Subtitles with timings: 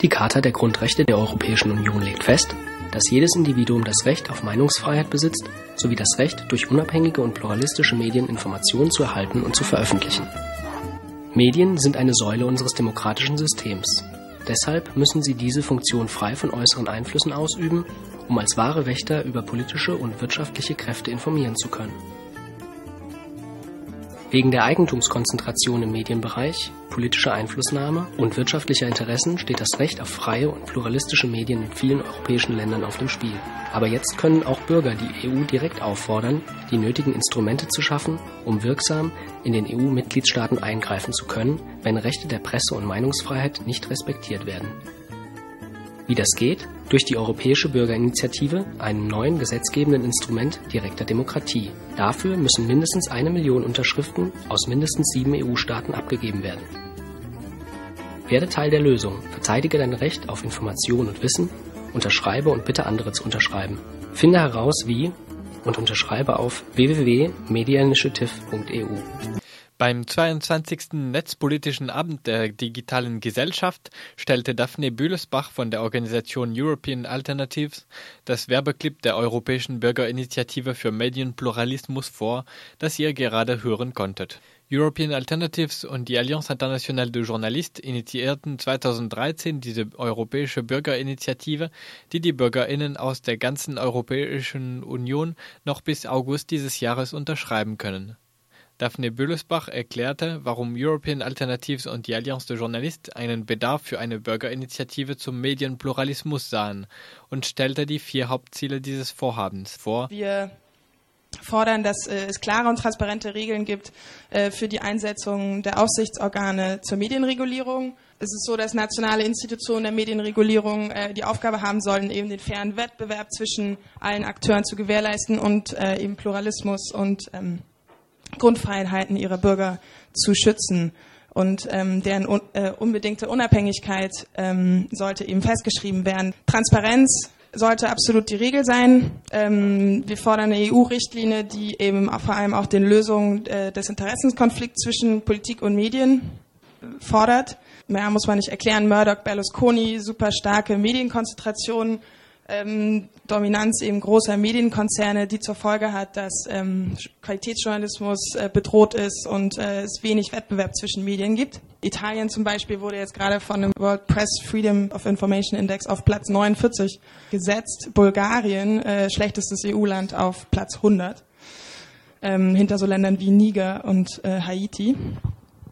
[0.00, 2.54] Die Charta der Grundrechte der Europäischen Union legt fest,
[2.92, 7.94] dass jedes Individuum das Recht auf Meinungsfreiheit besitzt sowie das Recht, durch unabhängige und pluralistische
[7.94, 10.26] Medien Informationen zu erhalten und zu veröffentlichen.
[11.34, 14.04] Medien sind eine Säule unseres demokratischen Systems.
[14.46, 17.84] Deshalb müssen sie diese Funktion frei von äußeren Einflüssen ausüben,
[18.28, 21.92] um als wahre Wächter über politische und wirtschaftliche Kräfte informieren zu können.
[24.30, 30.50] Wegen der Eigentumskonzentration im Medienbereich, politischer Einflussnahme und wirtschaftlicher Interessen steht das Recht auf freie
[30.50, 33.32] und pluralistische Medien in vielen europäischen Ländern auf dem Spiel.
[33.72, 38.62] Aber jetzt können auch Bürger die EU direkt auffordern, die nötigen Instrumente zu schaffen, um
[38.62, 39.12] wirksam
[39.44, 44.68] in den EU-Mitgliedstaaten eingreifen zu können, wenn Rechte der Presse- und Meinungsfreiheit nicht respektiert werden.
[46.08, 46.66] Wie das geht?
[46.88, 51.70] Durch die Europäische Bürgerinitiative, einem neuen gesetzgebenden Instrument direkter Demokratie.
[51.98, 56.62] Dafür müssen mindestens eine Million Unterschriften aus mindestens sieben EU-Staaten abgegeben werden.
[58.26, 61.50] Werde Teil der Lösung, verteidige dein Recht auf Information und Wissen,
[61.92, 63.78] unterschreibe und bitte andere zu unterschreiben.
[64.14, 65.12] Finde heraus wie
[65.64, 68.86] und unterschreibe auf www.mediainitiative.eu.
[69.78, 70.94] Beim 22.
[70.94, 77.86] Netzpolitischen Abend der digitalen Gesellschaft stellte Daphne Bühlesbach von der Organisation European Alternatives
[78.24, 82.44] das Werbeclip der Europäischen Bürgerinitiative für Medienpluralismus vor,
[82.80, 84.40] das ihr gerade hören konntet.
[84.68, 91.70] European Alternatives und die Alliance Internationale de Journalistes initiierten 2013 diese europäische Bürgerinitiative,
[92.12, 98.16] die die Bürgerinnen aus der ganzen Europäischen Union noch bis August dieses Jahres unterschreiben können.
[98.78, 104.20] Daphne Büllesbach erklärte, warum European Alternatives und die Allianz de Journalistes einen Bedarf für eine
[104.20, 106.86] Bürgerinitiative zum Medienpluralismus sahen
[107.28, 110.08] und stellte die vier Hauptziele dieses Vorhabens vor.
[110.10, 110.52] Wir
[111.42, 113.92] fordern, dass äh, es klare und transparente Regeln gibt
[114.30, 117.96] äh, für die Einsetzung der Aufsichtsorgane zur Medienregulierung.
[118.18, 122.38] Es ist so, dass nationale Institutionen der Medienregulierung äh, die Aufgabe haben sollen, eben den
[122.38, 127.60] fairen Wettbewerb zwischen allen Akteuren zu gewährleisten und äh, eben Pluralismus und ähm,
[128.38, 129.78] Grundfreiheiten ihrer Bürger
[130.12, 130.92] zu schützen.
[131.34, 136.34] Und ähm, deren un äh, unbedingte Unabhängigkeit ähm, sollte eben festgeschrieben werden.
[136.46, 139.10] Transparenz sollte absolut die Regel sein.
[139.30, 144.82] Ähm, wir fordern eine EU-Richtlinie, die eben vor allem auch den Lösungen äh, des Interessenskonflikts
[144.82, 146.22] zwischen Politik und Medien
[147.00, 147.58] fordert.
[147.86, 148.88] Mehr muss man nicht erklären.
[148.88, 152.00] Murdoch, Berlusconi, super starke Medienkonzentration
[152.48, 159.26] ähm, Dominanz eben großer Medienkonzerne, die zur Folge hat, dass ähm, Qualitätsjournalismus äh, bedroht ist
[159.26, 161.60] und äh, es wenig Wettbewerb zwischen Medien gibt.
[161.82, 166.06] Italien zum Beispiel wurde jetzt gerade von dem World Press Freedom of Information Index auf
[166.06, 167.00] Platz 49
[167.30, 167.90] gesetzt.
[167.92, 171.24] Bulgarien, äh, schlechtestes EU-Land, auf Platz 100.
[172.20, 174.96] Ähm, hinter so Ländern wie Niger und äh, Haiti.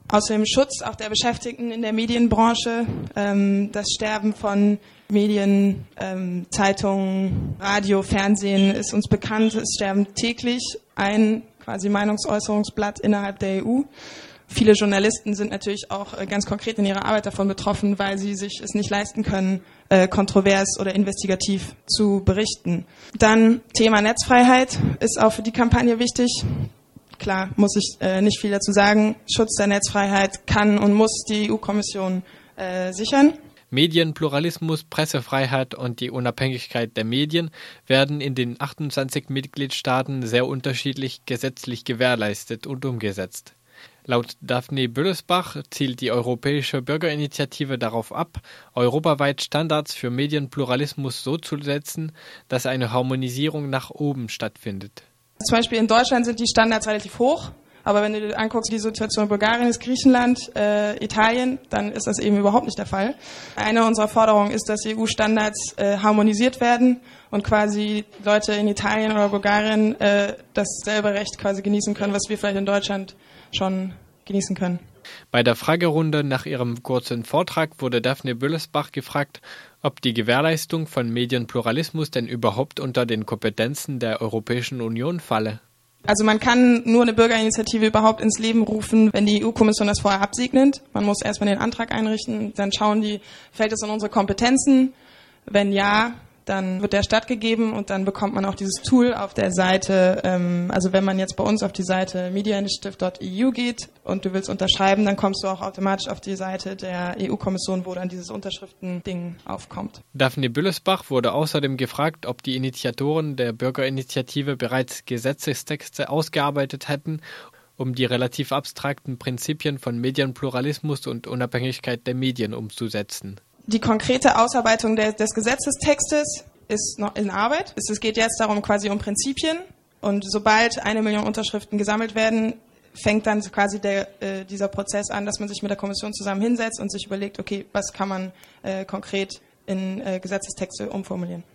[0.09, 4.79] Außerdem Schutz auch der Beschäftigten in der Medienbranche, ähm, das Sterben von
[5.09, 9.55] Medien, ähm, Zeitungen, Radio, Fernsehen ist uns bekannt.
[9.55, 10.63] Es sterben täglich
[10.97, 13.83] ein quasi Meinungsäußerungsblatt innerhalb der EU.
[14.49, 18.35] Viele Journalisten sind natürlich auch äh, ganz konkret in ihrer Arbeit davon betroffen, weil sie
[18.35, 22.85] sich es nicht leisten können, äh, kontrovers oder investigativ zu berichten.
[23.19, 26.45] Dann Thema Netzfreiheit ist auch für die Kampagne wichtig.
[27.19, 29.17] Klar, muss ich äh, nicht viel dazu sagen.
[29.33, 32.23] Schutz der Netzfreiheit kann und muss die EU-Kommission
[32.93, 33.35] sichern.
[33.71, 37.51] Medienpluralismus, Pressefreiheit und die Unabhängigkeit der Medien
[37.87, 43.55] werden in den 28 Mitgliedstaaten sehr unterschiedlich gesetzlich gewährleistet und umgesetzt.
[44.05, 48.41] Laut Daphne Büllesbach zielt die Europäische Bürgerinitiative darauf ab,
[48.75, 52.13] europaweit Standards für Medienpluralismus so zu setzen,
[52.47, 55.03] dass eine Harmonisierung nach oben stattfindet.
[55.45, 57.51] Zum Beispiel in Deutschland sind die Standards relativ hoch,
[57.87, 62.09] aber wenn du dir anguckst, die Situation in Bulgarien ist, Griechenland, äh, Italien, dann ist
[62.09, 63.15] das eben überhaupt nicht der Fall.
[63.55, 66.99] Eine unserer Forderungen ist, dass EU-Standards äh, harmonisiert werden
[67.31, 72.37] und quasi Leute in Italien oder Bulgarien äh, dasselbe Recht quasi genießen können, was wir
[72.37, 73.15] vielleicht in Deutschland
[73.57, 73.95] schon
[74.25, 74.81] genießen können.
[75.31, 79.41] Bei der Fragerunde nach ihrem kurzen Vortrag wurde Daphne Büllesbach gefragt,
[79.81, 85.61] ob die Gewährleistung von Medienpluralismus denn überhaupt unter den Kompetenzen der Europäischen Union falle.
[86.07, 90.23] Also man kann nur eine Bürgerinitiative überhaupt ins Leben rufen, wenn die EU-Kommission das vorher
[90.23, 90.83] absegnet.
[90.93, 93.21] Man muss erstmal den Antrag einrichten, dann schauen die,
[93.51, 94.95] fällt es in unsere Kompetenzen?
[95.47, 96.15] Wenn ja,
[96.47, 100.23] dann wird der stattgegeben und dann bekommt man auch dieses Tool auf der Seite.
[100.25, 104.49] Ähm, also wenn man jetzt bei uns auf die Seite mediainitiative.eu geht und du willst
[104.49, 109.37] unterschreiben, dann kommst du auch automatisch auf die Seite der EU-Kommission, wo dann dieses Unterschriften-Ding
[109.45, 110.01] aufkommt.
[110.15, 117.21] Daphne Büllesbach wurde außerdem gefragt, ob die Initiatoren der Bürgerinitiative bereits Gesetzestexte ausgearbeitet hätten
[117.79, 124.95] um die relativ abstrakten Prinzipien von Medienpluralismus und Unabhängigkeit der Medien umzusetzen Die konkrete Ausarbeitung
[124.95, 127.75] der, des Gesetzestextes ist noch in Arbeit.
[127.77, 129.59] Es, geht jetzt darum quasi um Prinzipien
[130.01, 132.55] und sobald eine Million Unterschriften gesammelt werden,
[132.95, 136.41] fängt dann quasi der, äh, dieser Prozess an, dass man sich mit der Kommission zusammen
[136.41, 138.33] hinsetzt und sich überlegt, okay, was kann man
[138.63, 141.43] äh, konkret in äh, Gesetzestexte umformulieren.